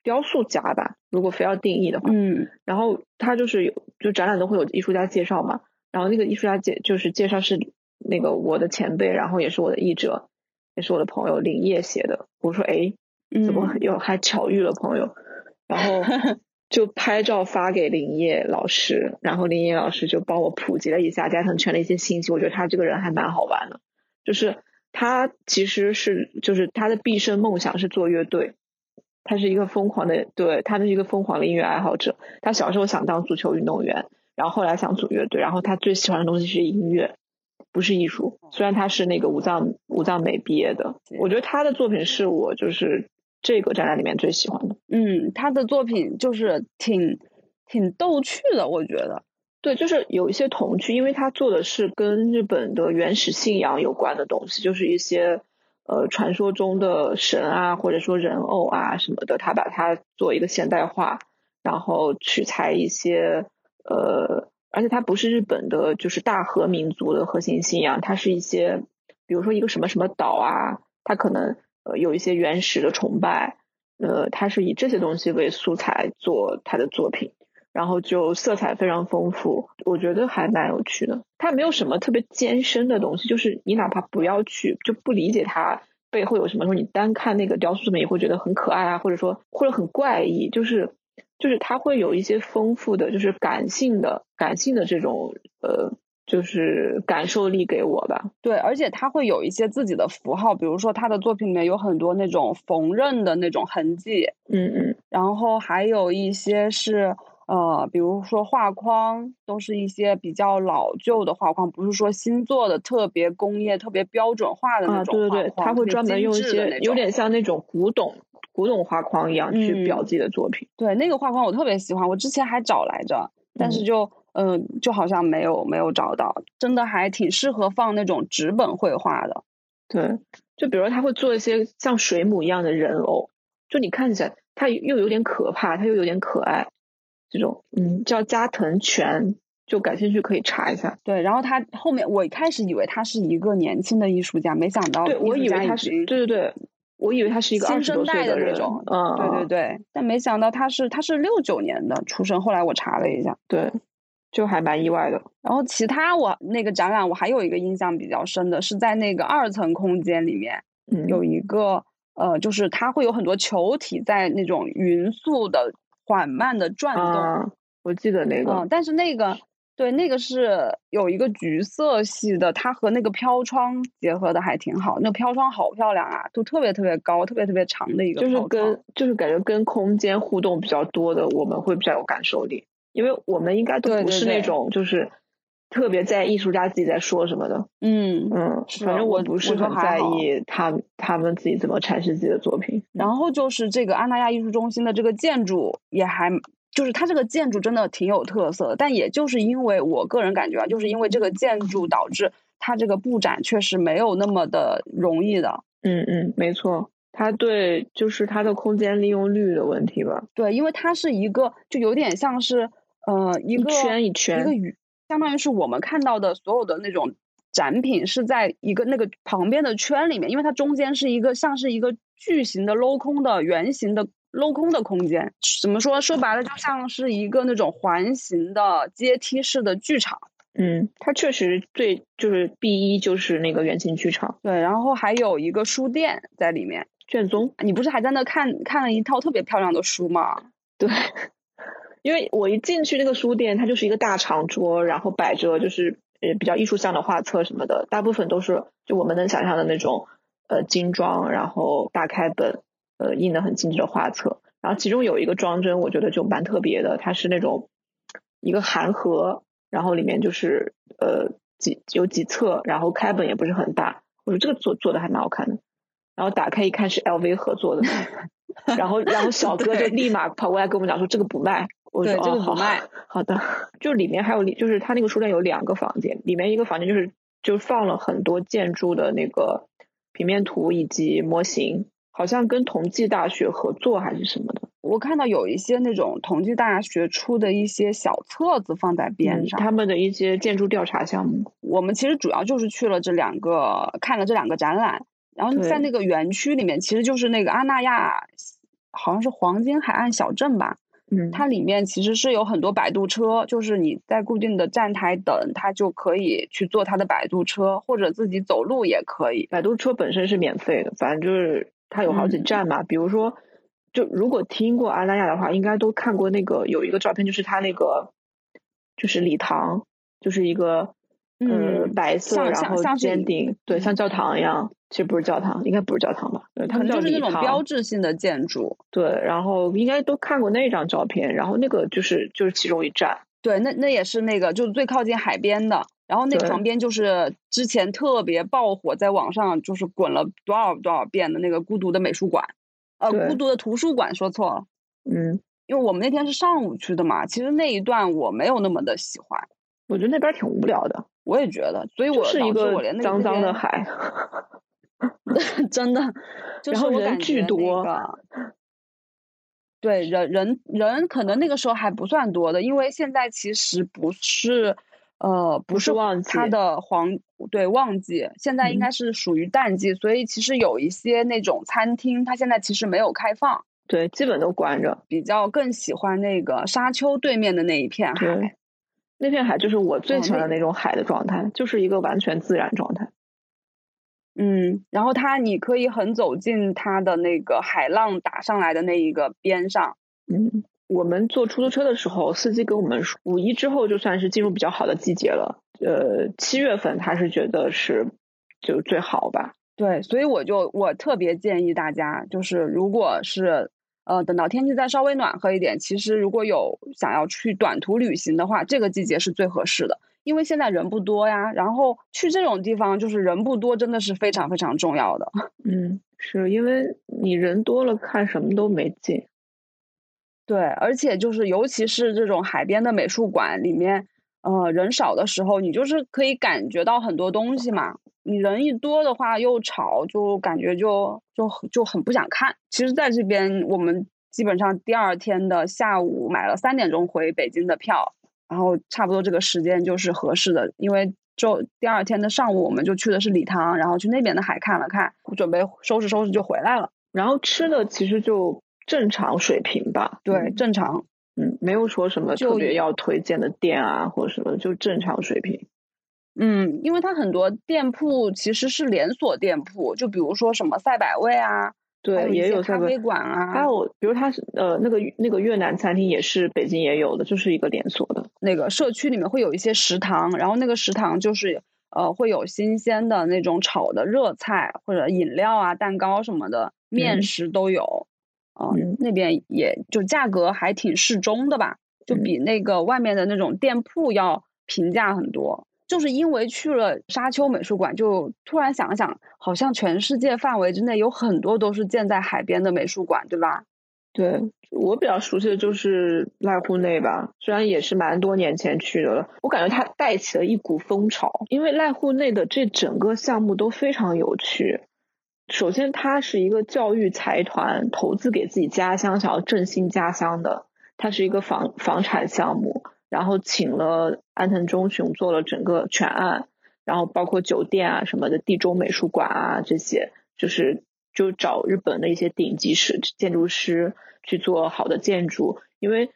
[0.02, 2.08] 雕塑家吧，如果非要定义的话。
[2.10, 2.48] 嗯。
[2.64, 5.60] 然后他就是有，就展览都会有艺术家介绍嘛。
[5.90, 7.58] 然后那个艺术家介就是介绍是
[7.98, 10.30] 那个我的前辈，然后也是我的译者。
[10.74, 12.26] 也是我的朋友林烨写的。
[12.40, 12.94] 我说：“哎，
[13.44, 15.14] 怎么又还巧遇了朋友，
[15.66, 16.02] 然后
[16.68, 22.32] 就拍照发给林业老师，然后林业老师就帮我普及了一下加藤圈的一些信息。
[22.32, 23.80] 我觉得他这个人还蛮好玩的，
[24.24, 24.56] 就是
[24.92, 28.54] 他其实是就是他的毕生梦想是做乐队，
[29.24, 32.16] 他是一个疯狂的对，他是一个疯狂的音乐爱好者。
[32.40, 37.16] 他小时候想当足球运动员，然后后来想组乐队，然后他最喜欢的东西是音乐。
[37.72, 43.08] 不是艺术，虽然他是那个武藏武藏美毕业的，我觉得他的作品是我就是
[43.40, 44.76] 这个展览里面最喜欢的。
[44.88, 47.18] 嗯，他的作品就是挺
[47.66, 49.22] 挺逗趣的，我觉得。
[49.62, 55.40] 对，就是有一些童趣，因为他做的是跟日本的原始信仰有关的东西，就是一些
[55.86, 61.20] 呃传说中的神啊，或者说人偶啊什么的，他把它做一个现代化，
[61.62, 63.46] 然后取材一些
[63.84, 64.51] 呃。
[64.72, 68.82] 而且它不是日本的，就是大和民族的核心信仰，它是一些，
[69.26, 73.58] 比如说一个什么什么岛啊，它可能呃有一些原始的崇拜，
[73.98, 77.32] 呃，它是以这些东西为素材做它的作品，
[77.74, 81.22] 然后就色彩非常丰富，我觉得还蛮有趣的。
[81.36, 90.94] 它没有什么特别艰深的东西，就是你哪怕不要去就不理解它背后有什么，说你单看那个雕塑什么也会觉得很可爱啊，或者说或者很怪异，就是。
[91.42, 95.92] 就是他会有一些丰富的，就是感性的、感性的这种呃，
[96.24, 98.30] 就是感受力给我吧。
[98.42, 115.30] 对，而且他会有一些自己的符号，比如说他的作品里面有很多那种缝纫的那种痕迹，嗯嗯，然后还有一些是呃，比如说画框，都是一些比较老旧的画框，不是说新做的特别工业、特别标准化的那种画框。
[115.30, 118.14] 对对对，他会专门用一些有点像那种古董。
[118.54, 129.42] 古董画框一样去表自己的作品，对那个画框我特别喜欢，我之前还找来着，但是就嗯，就好像没有没有找到，真的还挺适合放那种纸本绘画的。
[129.88, 130.18] 对，
[130.58, 133.30] 就比如他会做一些像水母一样的人偶，
[133.70, 136.66] 就你看起来他又有点可怕，他又有点可爱，
[137.32, 139.34] 这种嗯叫加藤泉，
[139.66, 140.98] 就感兴趣可以查一下。
[141.02, 146.52] 对，然后他后面我一开始以为他是一个年轻的艺术家，没想到对我以为他是对对对。
[146.98, 152.40] 我以为他是一个新生代的那种，嗯，对对对，但没想到他是他是六九年的出生。
[152.40, 153.72] 后来我查了一下，对，
[154.30, 155.20] 就还蛮意外的。
[155.42, 160.62] 然后其他我那个展览，我还有一个印象比较深的是在那个二层空间里面，
[161.08, 165.72] 有一个呃，就是它会有很多球体在那种匀速的
[166.04, 167.52] 缓慢的转动。
[167.82, 169.38] 我记得那个，嗯，但是那个。
[169.74, 174.98] 对，那个是有一个橘色系的，它和那个飘窗结合的还挺好。
[175.00, 178.20] 那飘窗好漂亮啊，都特别特别高，特别特别长的一个。
[178.20, 185.10] 就是跟就是感觉跟空间互动比较多的，我们会比较有感受力，因为我们应该都不是那种就是
[185.72, 187.66] 特别在意艺术家自己在说什么的。
[187.80, 192.84] 嗯嗯，反正我不是很在意他他们自己怎么阐释自己的作品。
[192.92, 196.30] 然后就是这个阿那亚艺术中心的这个建筑也还。
[196.74, 205.64] 就是它这个建筑真的挺有特色，但也就是因为我个人感觉啊，就是因为这个建筑导致它这个布展确实没有那么的容易的。
[205.82, 210.24] 嗯嗯，没错，它对就是它的空间利用率的问题吧。
[210.34, 212.70] 对，因为它是一个就有点像是
[213.06, 214.74] 呃一个圈一圈一个宇，
[215.12, 217.14] 相当于是我们看到的所有的那种
[217.52, 224.08] 展品是在一个那个旁边的圈里面，因为它中间是一个像是一个巨型的镂空的圆形的。
[224.32, 226.00] 镂空的空间怎么说？
[226.00, 230.20] 说白了，就像是一个那种环形的阶梯式的剧场。
[230.54, 234.38] 嗯，它确实最就是 B 一就是那个圆形剧场。
[234.42, 236.86] 对，然后还有一个书店在里面。
[237.06, 240.34] 卷宗，你不是还在那看看了一套特别漂亮的书吗？
[240.78, 240.88] 对，
[242.02, 250.06] 因为我一进去那个书店，它就是一个大长桌，然后摆着就是呃比较艺术向的画册什么的，大部分都是就我们能想象的那种
[250.48, 252.60] 呃精装，然后大开本。
[252.98, 256.98] 呃，印的很精致的画册，然后其中有一个装帧，我觉得就蛮特别的。
[256.98, 257.68] 它是那种
[258.38, 264.02] 一个函盒，然后里面就是呃几有几册，然后开本也不是很大。
[264.24, 265.58] 我说这个做做的还蛮好看的。
[266.14, 267.82] 然后打开一看是 LV 合作的，
[268.78, 271.66] 然后然后小哥就立马跑过来跟我们讲说这个不卖。
[271.92, 272.82] 我说这个不卖。
[273.06, 273.40] 好的，
[273.78, 279.68] 就里面还有就是他那个书店有两个房间，里面一个房间就是就放了很多建筑的那个
[280.12, 281.86] 平面图以及模型。
[282.14, 291.54] 好像跟同济大学合作还是什么的，我看到有一些那种同济大学出的一些小册子放在边上，他们的一些建筑调查项目。
[291.62, 298.24] 我们其实主要就是去了这两个，看了这两个展览，然后在那个园区里面，其实就是那个阿那亚，
[298.90, 300.76] 好像是黄金海岸小镇吧。
[301.14, 309.46] 嗯，它里面其实是有很多摆渡车，就是你在固定的站台等，它就可以去坐它的摆渡车，或者自己走路也可以。
[309.50, 311.72] 摆渡车本身是免费的，反正就是。
[311.94, 312.82] 它有好几站嘛。
[312.82, 313.36] 比如说，
[313.92, 318.14] 就如果听过阿拉亚的话，应该都看过那个有一个照片，就是它那个
[318.96, 319.84] 就是礼堂，
[320.18, 320.94] 就是一个
[321.48, 324.72] 呃白色，然后尖顶，对，像教堂一样。
[324.90, 326.42] 其实不是教堂，应该不是教堂吧？
[326.68, 328.76] 他们就是那种标志性的建筑。
[328.90, 333.20] 对，然后应该都看过那张照片，然后那个就是就是其中一站。
[333.40, 335.86] 对，那那也是那个就是最靠近海边的。
[336.06, 342.44] 然后那旁边就是之前特别爆火，在网上就是滚了多少多少遍的那个孤独的美术馆，
[342.98, 344.64] 呃，孤独的图书馆，说错了。
[345.10, 349.48] 嗯，因为我们那天是上午去的嘛，其实那一段我没有那么的喜欢，
[349.88, 351.06] 我觉得那边挺无聊的。
[351.24, 353.86] 我也觉得，所以我是一个脏脏的 海，
[355.70, 356.00] 真的。
[356.64, 357.84] 然后人巨多。
[359.80, 364.76] 对，人人人可能那个时候还不算多的，因为现在其实不是。
[365.24, 367.20] 呃，不是旺季，它的黄
[367.52, 375.04] 对旺季，现在应该是属于淡季，所以其实有一些那种餐厅，它现在其实没有开放，对，基本都关着。
[375.06, 378.56] 比较更喜欢那个沙丘对面的那一片海，
[379.22, 383.10] 那片海就是我最喜欢的那种海的状态，就是一个完全自然状态。
[384.34, 390.64] 嗯，然后它你可以很走进它的那个海浪打上来的那一个边上，嗯。
[390.88, 395.62] 我们坐出租车的时候，司机跟我们说，五一之后就算是进入比较好的季节了。
[395.80, 398.08] 呃，七月份他是觉得是
[398.60, 399.54] 就最好吧。
[399.74, 403.70] 对，所以我就我特别建议大家，就是如果是
[404.04, 411.52] 呃等到天气再稍微暖和一点，其实如果有想要去短途旅行的话，这个季节是最合适的，因为现在人不多呀。
[411.52, 415.30] 然后去这种地方，就是人不多，真的是非常非常重要的。
[415.64, 419.26] 嗯，是因为你人多了，看什么都没劲。
[420.44, 424.08] 对，而且就是尤其是这种海边的美术馆里面，
[424.42, 427.96] 呃，人少的时候，你就是可以感觉到很多东西嘛。
[428.24, 432.54] 你人一多的话又吵，就感觉就就就很不想看。
[432.70, 438.14] 其实在这边，我们基本上第二天的下午买了三点钟回北京的票，
[438.48, 446.90] 然后差不多这个时间就是合适的，因为就第二天的上午我们就去的是礼堂，然后去那边的海看了看，准备收拾收拾就回来了。
[447.12, 448.62] 然后吃的其实就。
[448.84, 455.66] 正常水平吧，对，正常，嗯，没有说什么特别要推荐的店啊，或者什么，就正常水平。
[456.34, 468.26] 嗯，因为它很多店铺其实是连锁店铺，就比如说什么赛百味啊，对，也有咖啡馆啊，还有比如它是呃那个那个越南餐厅也是北京也有的，就是一个连锁的。
[468.40, 477.84] 那个社区里面会有一些食堂，然后那个食堂就是呃会有新鲜的那种炒的热菜或者饮料啊、蛋糕什么的，面食都有。
[477.84, 478.11] 嗯，
[478.98, 485.66] 那边也就价格还挺适中的吧，就比那个外面的那种店铺要平价很多。
[485.88, 493.64] 就是因为去了沙丘美术馆，就突然想想，好像全世界范围之内有很多都是建在海边的美术馆，对吧？
[494.14, 504.82] 对我比较熟悉的就是濑户内吧，虽然也是蛮多年前去的了，我感觉它带起了一股风潮，因为濑户内的这整个项目都非常有趣。
[505.52, 510.64] 首先，它是一个教育财团投资给自己家乡，想要振兴家乡的。
[510.96, 516.48] 它是一个房房产项目，然后请了安藤忠雄做了整个全案，
[516.86, 523.92] 然后包括酒店啊什么的，地中美术馆啊这些，就是就找日本的一些顶级师建筑师
[524.22, 525.58] 去做好的建筑。
[525.80, 526.12] 因为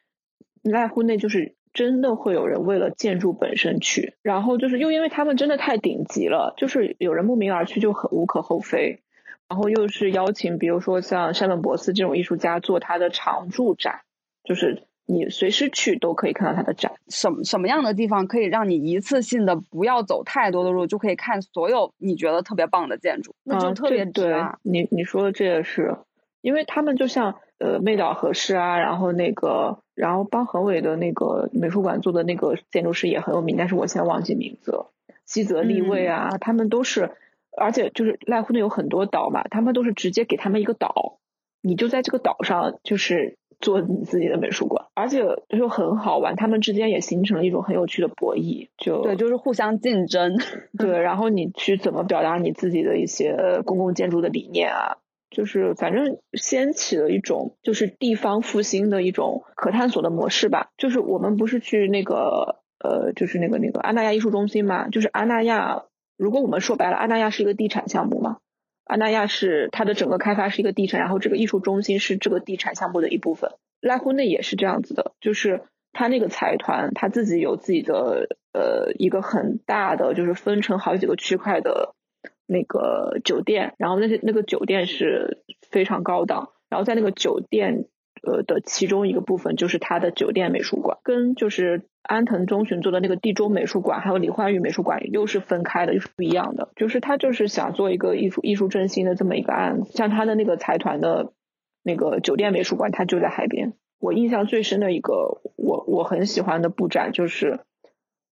[0.62, 9.02] 濑户内就是真的会有人为了建筑本身去，然后就是又因为他们真的太顶级了，就是有人慕名而去就很无可厚非。
[9.48, 14.00] 然后又是邀请，比如说像山本博斯这种艺术家做他的常驻展，
[14.42, 16.94] 就是你随时去都可以看到他的展。
[17.08, 23.36] 什么什么样的地方可以让你一次性的不要走太多的路，就可以看所有你觉得特别棒的建筑？
[23.44, 24.34] 那就特别对。
[24.62, 25.96] 你你说的这也是，
[26.40, 34.90] 因为他们就像呃妹岛和世啊，然后那个然后帮横尾的那个美术馆做的那个建筑师也很有名，但是我现在忘记名字了。
[35.24, 37.12] 西泽立卫啊，他们都是。
[37.56, 41.18] 而且就是濑户内有很多岛嘛，他们都是直接给他们一个岛，
[41.62, 50.36] 你就在这个岛上就是做你自己的美术馆，而且就很好玩，他们之间也形成了一种很有趣的博弈，就对，就是互相竞争，
[50.78, 54.98] 对，然后你去怎么表达你自己的一些公共建筑的理念啊，
[55.30, 65.84] 就是反正掀起了一种就是地方复兴的一种可探索的模式吧，就是我们不是去那个呃，就是那个那个阿那亚艺术中心嘛，就是阿那亚。
[66.16, 68.38] 如果我们说白了，阿那亚是一个地产项目嘛？
[68.84, 73.50] 阿那亚是它的整个开发是一个地产，然后这个艺术中心是这个地产项目的一部分。
[73.80, 75.62] 濑户内也是这样子的，就是
[75.92, 81.94] 他那个财团他自己有自己的呃一个很大的，就是分成好几个区块的
[82.46, 86.50] 那个酒店，然后那些那个酒店是非常高档。
[86.68, 87.86] 然后在那个酒店
[88.26, 96.70] 呃的其中一个部分，就是它的酒店美术馆，跟就是安藤忠雄做的那个地中美术馆，还有李焕玉美术馆又是分开的，又是不一样的。
[96.76, 101.32] 就是他就是想做一个艺术艺术振兴的这么一个案子，像他的那个财团的
[101.82, 103.72] 那个酒店美术馆，它就在海边。
[104.00, 107.60] 我印象最深的一个，我我很喜欢的布展就是。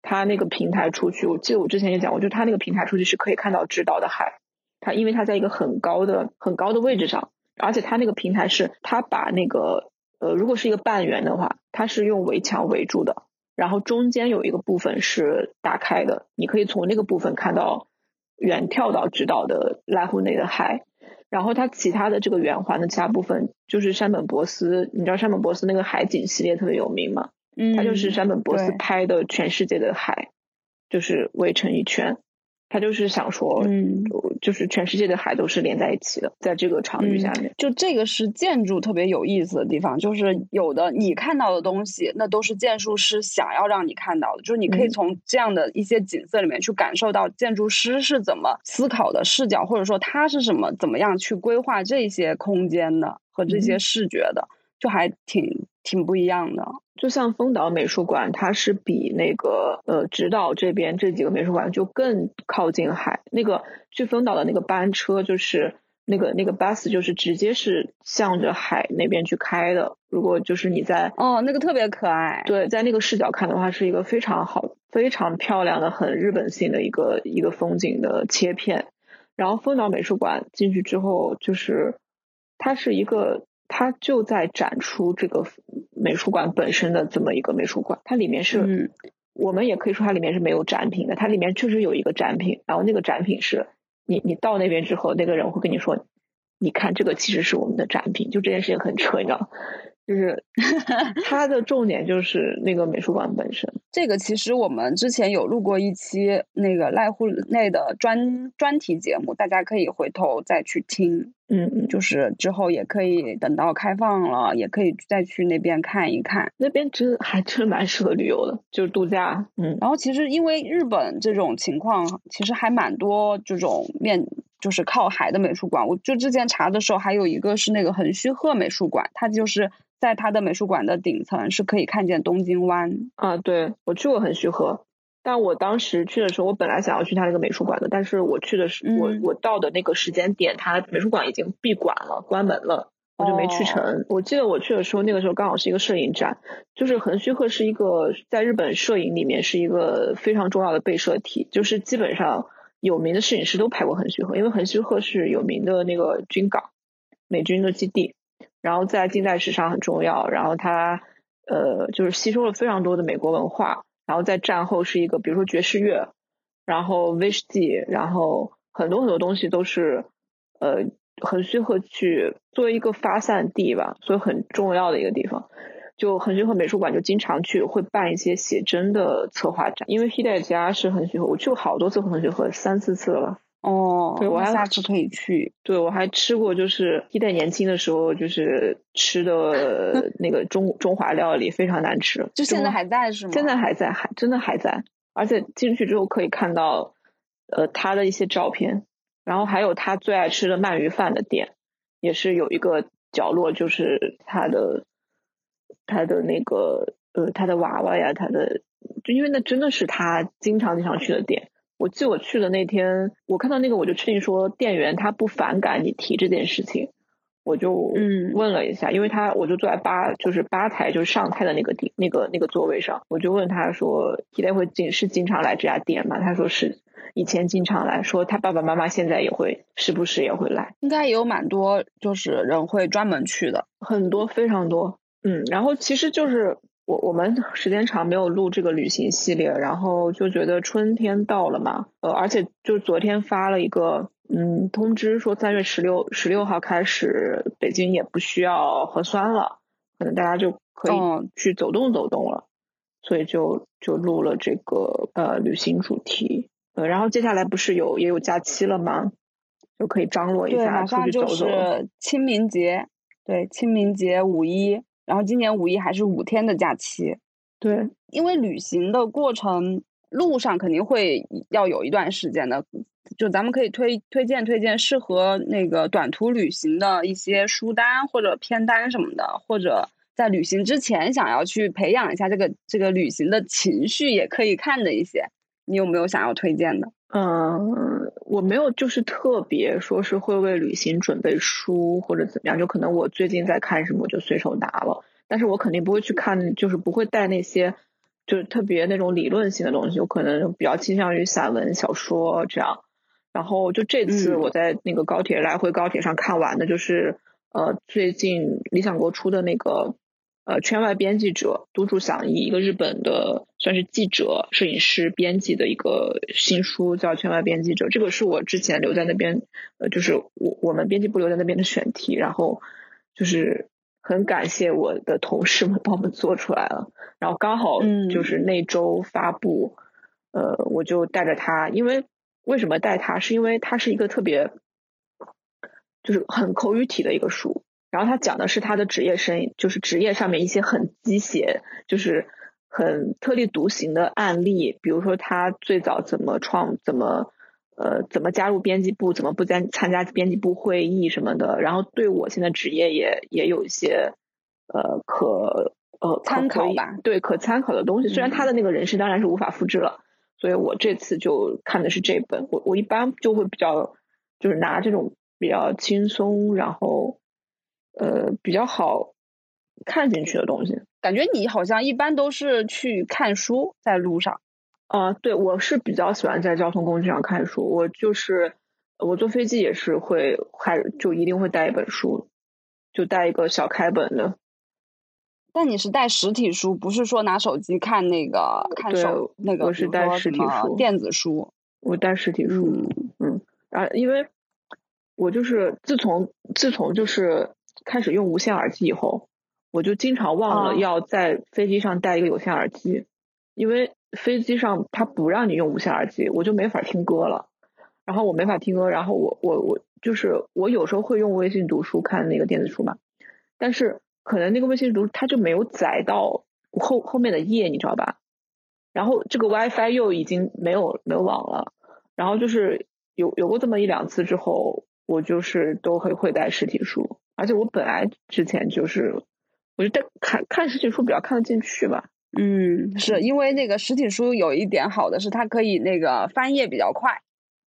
[0.01, 4.39] 他那个平台出去，我记得我之前也讲过，就他那个平台出去是可以看到直岛的海。
[4.79, 13.23] 它因为它在一个很高的、很高的位置上，而且它那个平台是它把那个呃，如果是一个半圆的话，它是用围墙围住的，
[13.55, 17.87] 然后中间有一个部分是打开的，你可以从那个部分看到
[18.37, 20.85] 远眺到直岛的濑户内的海。
[21.29, 27.29] 然后它其他的这个圆环的其他部分就是山本博斯，你知道山本博斯那个海景系列特别有名吗？
[27.75, 30.29] 他就是山本博斯拍的全世界的海，
[30.89, 32.17] 就是围成一圈。
[32.69, 34.03] 他就是想说，嗯，
[34.41, 37.53] 就是全世界的海都是连在一起的，在这个场域下面。
[37.57, 44.43] 就这个是建筑特别有意思的地方，就是有的你看到的东西，那都是建筑师想要让你看到的。
[44.43, 54.47] 就是你可以从这样的一些景色里面去感受到建筑师是怎么思考的视角，或者说他是什么怎么样去规划这些空间的和这些视觉的，
[54.79, 56.67] 就还挺挺不一样的。
[56.95, 63.21] 就像丰岛美术馆，它是比那个呃直岛这边这几个美术馆就更靠近海。
[63.31, 65.73] 那个去丰岛的那个班车，就是
[66.05, 69.95] 那个那个 bus，就是直接是向着海那边去开的。
[70.09, 72.43] 如果就是你在哦，那个特别可爱。
[72.45, 78.85] 对，在那个视角看的话，是一个非常好、非常漂亮的、很日本性的一个一个风景的切片。
[79.35, 81.95] 然后丰岛美术馆进去之后，就是
[82.59, 83.47] 它是一个。
[83.69, 85.45] 它就在展出这个
[85.95, 88.91] 美术馆本身的这么一个美术馆，它里面是，
[89.33, 93.67] 我们也可以说它里面是没有展品的，它里面确实有一个展品，然后那个展品是
[94.05, 96.05] 你你到那边之后，那个人会跟你说，
[96.57, 99.49] 你看这个其实是我们的展品，就这件事情很扯，你知道。
[100.09, 100.43] 就是
[101.23, 103.71] 它的重点就是那个美术馆本身。
[103.91, 111.33] 这个其实我们之前有录过一期那个濑户内的专专题节目，大家可以回头再去听。
[111.47, 116.51] 嗯，就是之后也可以等到开放了，也可以再去那边看一看。
[116.57, 119.45] 那边真 还真蛮适合旅游的，就是度假。
[119.57, 124.25] 嗯，然后其实因为日本这种情况，其实还蛮多这种面。
[124.61, 133.37] 就是靠海的美术馆，我就之前查的时候，还有一个是那个横须贺美术馆，它就是在它的美术馆的顶层是可以看见东京湾啊。
[133.37, 134.85] 对我去过横须贺，
[135.23, 144.05] 但我当时去的时候，我本来想要去它那个美术馆的，但是我去的是我我到的那个时间点，它美术馆已经闭馆了，关门了，我就没去成。
[144.09, 146.37] 我记得我去的时候，那个时候刚好是一个摄影展，
[146.75, 152.47] 就是横须贺是一个在日本摄影里面是一个非常重要的被摄体，就是基本上。
[152.81, 156.69] 有名的摄影师都拍过横须贺，因为横须贺是有名的那个军港，
[157.27, 158.15] 美军的基地，
[158.61, 161.01] 然后在近代史上很重要，然后它
[161.47, 166.13] 呃就是吸收了非常多的美国文化，然后在战后是一个比如说爵士乐，
[166.65, 170.05] 然后威士忌，然后很多很多东西都是
[170.59, 170.85] 呃
[171.21, 175.49] 横须贺去作为一个发散地吧，所以很重要的一个地方。
[175.97, 179.85] 就横须贺美术馆就经常去，会办一些写真的策划展。
[179.89, 183.39] 因为 Hide 家是横须贺，我去过好多次横须贺，三四次了。
[183.61, 185.53] 哦，对我还下次可以去。
[185.63, 192.29] 对我还吃过，就是 Hide 年轻的时候就是吃的 那个中中华料理，非常难吃。
[192.33, 193.31] 就现在还在是吗？
[193.33, 194.83] 现在还在，还真的还在。
[195.13, 196.93] 而且进去之后可以看到，
[197.47, 198.85] 呃，他的一些照片，
[199.25, 201.53] 然后还有他最爱吃的鳗鱼饭的店，
[201.99, 204.85] 也是有一个角落，就是他的。
[205.85, 208.61] 他的那个呃，他的娃娃呀，他的
[209.03, 211.49] 就因为那真的是他经常经常去的店。
[211.79, 216.89] 我记得我去的那天，我看到那个我就确定说店员他不反感你提这件事情，
[217.43, 226.19] 我就嗯问了一下，因为他我就坐在吧就是吧台就是上菜的那个地那个那个座位上，我就问他说提代会经是经常来这家店吗？
[226.19, 226.79] 他说是
[227.13, 234.99] 以前经常来说他爸爸妈妈现在也会时不时也会来，应该也有蛮多就是人会专门去的，很多非常多。
[235.23, 236.57] 嗯，然后其实就是
[236.89, 249.59] 我我们时间长没有录这个旅行系列，然后就觉得春天到了嘛，呃，而且就昨天发了一个嗯通知，说三月十六十六号开始北京也不需要核酸了，
[249.99, 250.97] 可能大家就可以
[251.35, 252.47] 去走动走动了，
[253.03, 259.11] 所以就就录了这个呃旅行主题，呃，然后接下来不是有也有假期了吗？
[259.77, 261.45] 就可以张罗一下出去走走。
[261.99, 262.87] 清明节，
[263.25, 264.81] 对，清明节、五一。
[265.09, 267.17] 然后今年五一还是五天的假期，
[267.59, 269.81] 对，因为旅行的过程
[270.11, 272.63] 路上肯定会要有一段时间的，
[273.17, 285.25] 就咱们可以推推荐推荐适合那个短途旅行的一些书单或者片单什么的，或者在旅行之前想要去培养一下这个这个旅行的情绪，也可以看的一些，
[285.69, 286.91] 你有没有想要推荐的？
[287.13, 295.03] 嗯，我没有，就是特别说是会为旅行准备书或者怎么样，就可能我最近在看什么，我就随手拿了。
[295.27, 297.75] 但是我肯定不会去看，就是不会带那些，
[298.25, 299.99] 就是特别那种理论性的东西。
[299.99, 302.79] 我可能比较倾向于散文、小说这样。
[303.31, 307.17] 然后就这次我在那个高铁来回高铁上看完的，就是
[307.53, 309.95] 呃最近理想国出的那个。
[310.49, 317.85] 呃，圈外编辑者都筑响一，一个日本的算是记者、摄影师、编辑的一个新书，叫《圈外编辑者》。
[317.91, 319.43] 这个是我之前留在那边，
[319.77, 322.63] 呃，就是我我们编辑部留在那边的选题，然后
[323.13, 323.67] 就是
[324.01, 326.89] 很感谢我的同事们帮我们做出来了。
[327.19, 329.75] 然后刚好就是那周发布，
[330.31, 332.05] 呃，我就带着它，因为
[332.43, 333.19] 为什么带它？
[333.19, 334.49] 是因为它是一个特别
[336.01, 337.61] 就是很口语体的一个书。
[337.91, 342.27] 然后他讲的是他的职业生，就是职业上面一些很鸡血，就是
[342.67, 344.77] 很特立独行的案例。
[344.83, 347.33] 比如说他最早怎么创，怎么
[347.75, 351.59] 呃怎么加入编辑部，怎么不参参加编辑部会议什么的。
[351.61, 354.13] 然后对我现在职业也也有一些
[354.67, 358.09] 呃可呃参考吧，对可参考的东西。
[358.09, 360.03] 虽然他的那个人生当然是无法复制了，
[360.37, 362.47] 所以我这次就看的是这本。
[362.51, 363.95] 我我一般就会比较
[364.39, 367.18] 就是拿这种比较轻松，然后。
[367.99, 369.13] 呃，比较好
[369.85, 374.39] 看进去的东西，感觉你好像一般都是去看书在路上。
[374.87, 377.69] 啊，对，我是比较喜欢在交通工具上看书。
[377.69, 378.53] 我就是
[378.97, 382.29] 我坐飞机也是会，还就一定会带一本书，
[382.93, 384.37] 就带一个小开本的。
[385.51, 389.65] 但你是带实体书，不是说拿手机看那个看手那个？
[389.65, 391.51] 我是带实体书，电子书。
[391.81, 392.89] 我带实体书，
[393.19, 394.27] 嗯，然后因为
[395.15, 397.51] 我就是自从自从就是。
[397.85, 399.27] 开始用无线耳机以后，
[399.71, 403.05] 我就经常忘了要在飞机上带一个有线耳机，
[403.53, 407.47] 因为飞机上它不让你用无线耳机，我就没法听歌了。
[408.05, 412.97] 然后我没法听歌，然后我我我就是我有时候会用微信读书看那个电子书嘛，
[413.59, 418.17] 但是可能那个微信读它就没有载到后后面的页，你知道吧？
[418.93, 421.71] 然后这个 WiFi 又已经没有没有网了，
[422.15, 427.18] 然后就是有有过这么一两次之后，我就是都会会带实体书。
[427.39, 429.15] 而且我本来之前就是，
[429.77, 432.09] 我觉得看看实体书比较看得进去吧。
[432.37, 437.21] 嗯，是因为那个实体书有一点好的是它可以那个翻页比较快，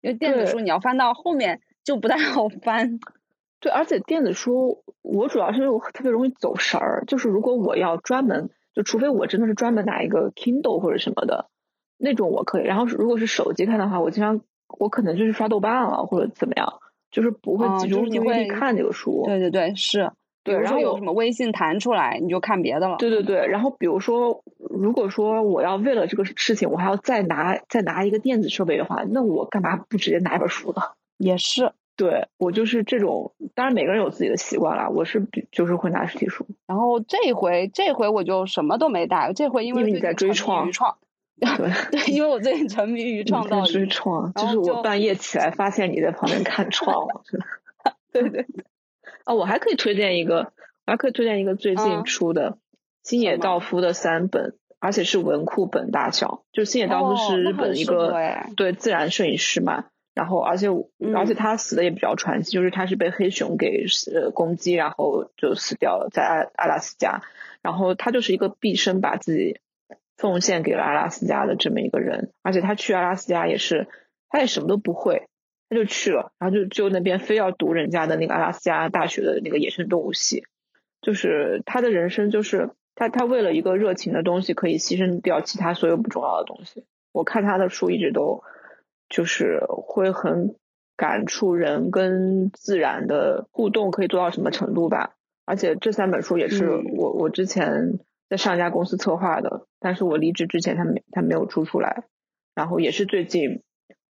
[0.02, 3.00] 因为电子书你要翻到后面就不太好翻。
[3.60, 11.50] 对，而且电子书我主要是因为我特别容易走神儿，就是如果我要专门，就除非我真的是专门拿一个 Kindle 或者什么的
[11.98, 12.64] 那种我可以。
[12.64, 14.42] 然后如果是手机看的话，我经常
[14.80, 16.80] 我可能就是刷豆瓣了或者怎么样。
[17.12, 20.12] 就是不会集中注意力看这个书，对对对，是。
[20.44, 22.96] 对，然后有什么微信弹出来，你就看别的了。
[23.00, 30.82] 对对对，然后比如说，如果说我要为了这个事情，我还要再拿再拿一个电子设备的话，那我干嘛不直接拿一本书呢？
[31.20, 33.34] 也是，对我就是这种。
[33.56, 34.90] 当然，每个人有自己的习惯了。
[34.90, 36.48] 我是比就是会拿实体书。
[36.66, 40.72] 然后这回这回我就什么都没带，这回因为你在追创。
[40.72, 40.72] 对
[41.92, 47.22] 对，因为我最近沉迷于创造追创，就是我半夜起来发现你在旁边看创了，
[48.12, 48.66] 对对 对。
[49.24, 50.52] 啊，我还可以推荐一个，
[50.88, 52.58] 我还可以推荐一个最近出的
[53.04, 56.44] 星野道夫的三本，而且是文库本大小。
[56.52, 58.16] 就星野道夫是日本一个
[58.56, 59.86] 对自然摄影师嘛，
[60.16, 60.70] 然后而且
[61.14, 67.22] 而且他死的也比较传奇，就是他是被黑熊给呃攻击，然后就死掉了，在阿阿拉斯加。
[67.62, 69.60] 然后他就是一个毕生把自己。
[70.18, 73.88] 奉献给了阿拉斯加的这么一个人，而且他去阿拉斯加也是，
[74.30, 75.28] 他也什么都不会，
[75.70, 80.44] 他就去了，然后就就那边非要读人家的那个阿拉斯加大学的那个野生动物系，
[81.02, 86.84] 就是他的人生就是他他为了一个热情的东西可以牺牲掉其他所有不重要的东西。
[87.12, 88.44] 我看他的书一直都
[89.10, 90.56] 就是会很
[90.96, 95.14] 感触人跟自然的互动可以做到什么程度吧，
[95.46, 98.00] 而且这三本书也是我我之前。
[98.30, 102.04] 在上一家公司策划的，但是我离职之前，他没他没有出出来，
[102.56, 103.62] 然后也是最近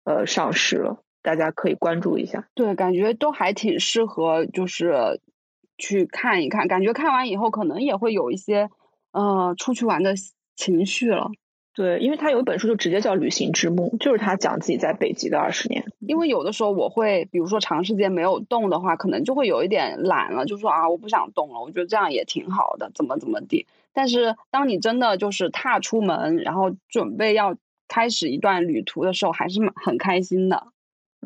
[0.04, 2.48] 呃上市了，大家可以关注一下。
[2.54, 5.20] 对，感觉都还挺适合，就是
[5.78, 8.70] 去看一看，感觉看完以后可能也会有一些
[9.12, 10.14] 呃出去玩的
[10.54, 11.30] 情绪了。
[11.76, 15.84] 对，因为他有一本书就直接叫《旅行之梦》，就是他讲自己在北极的二十年。
[15.98, 21.60] 因为有的时候我会，比如说长时间没有动的话，可能就会有一点懒了，就说啊，我不想动了。
[21.60, 23.66] 我觉得这样也挺好的，怎么怎么地。
[23.94, 27.56] 但是当你真的就是踏出门，然后准备要
[27.88, 30.66] 开始一段旅途的时候，还是很开心的。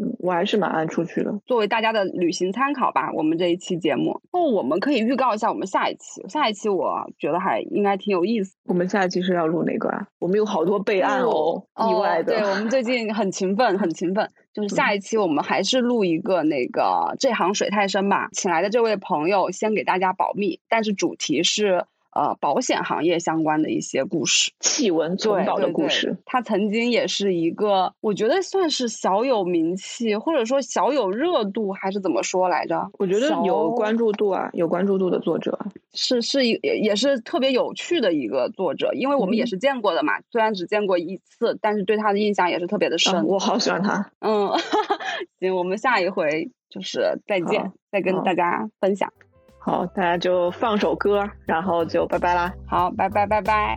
[0.01, 1.41] 嗯，我还是蛮爱出去的。
[1.45, 6.23] 作为大家的旅行参考吧，我们这一期节目，那我们可以预告一下我们下一期。
[6.29, 8.55] 下一期我觉得还应该挺有意思。
[8.67, 10.07] 我们下一期是要录哪个啊？
[10.21, 12.33] 我们有好多备案哦，意外的。
[12.33, 14.31] 对我们最近很勤奋，很勤奋。
[14.53, 21.87] 就是下一期我们还是录一个那个这行水太深吧，请来的这位朋友先给大家保密，但是主题是。
[22.19, 26.17] 呃，保险行业相关的一些故事，气闻从导的故事。
[26.27, 32.91] 他曾经也是一个，我觉得算是小有名气，或者说小有热度，还是怎么说来着？
[32.99, 35.57] 我觉得有关注度啊，有关注度的作者
[35.95, 43.25] 是是一也是特别有趣的一个作者，因为我们也是见过的嘛，虽然只见过一次，但是对他的印象也是特别的深。
[43.27, 44.11] 我好喜欢他。
[44.19, 44.51] 嗯，
[45.39, 49.13] 行，我们下一回就是再见，再跟大家分享。
[49.59, 52.53] 好，大家就放首歌，然后就拜拜啦。
[52.67, 53.77] 好，拜拜拜拜。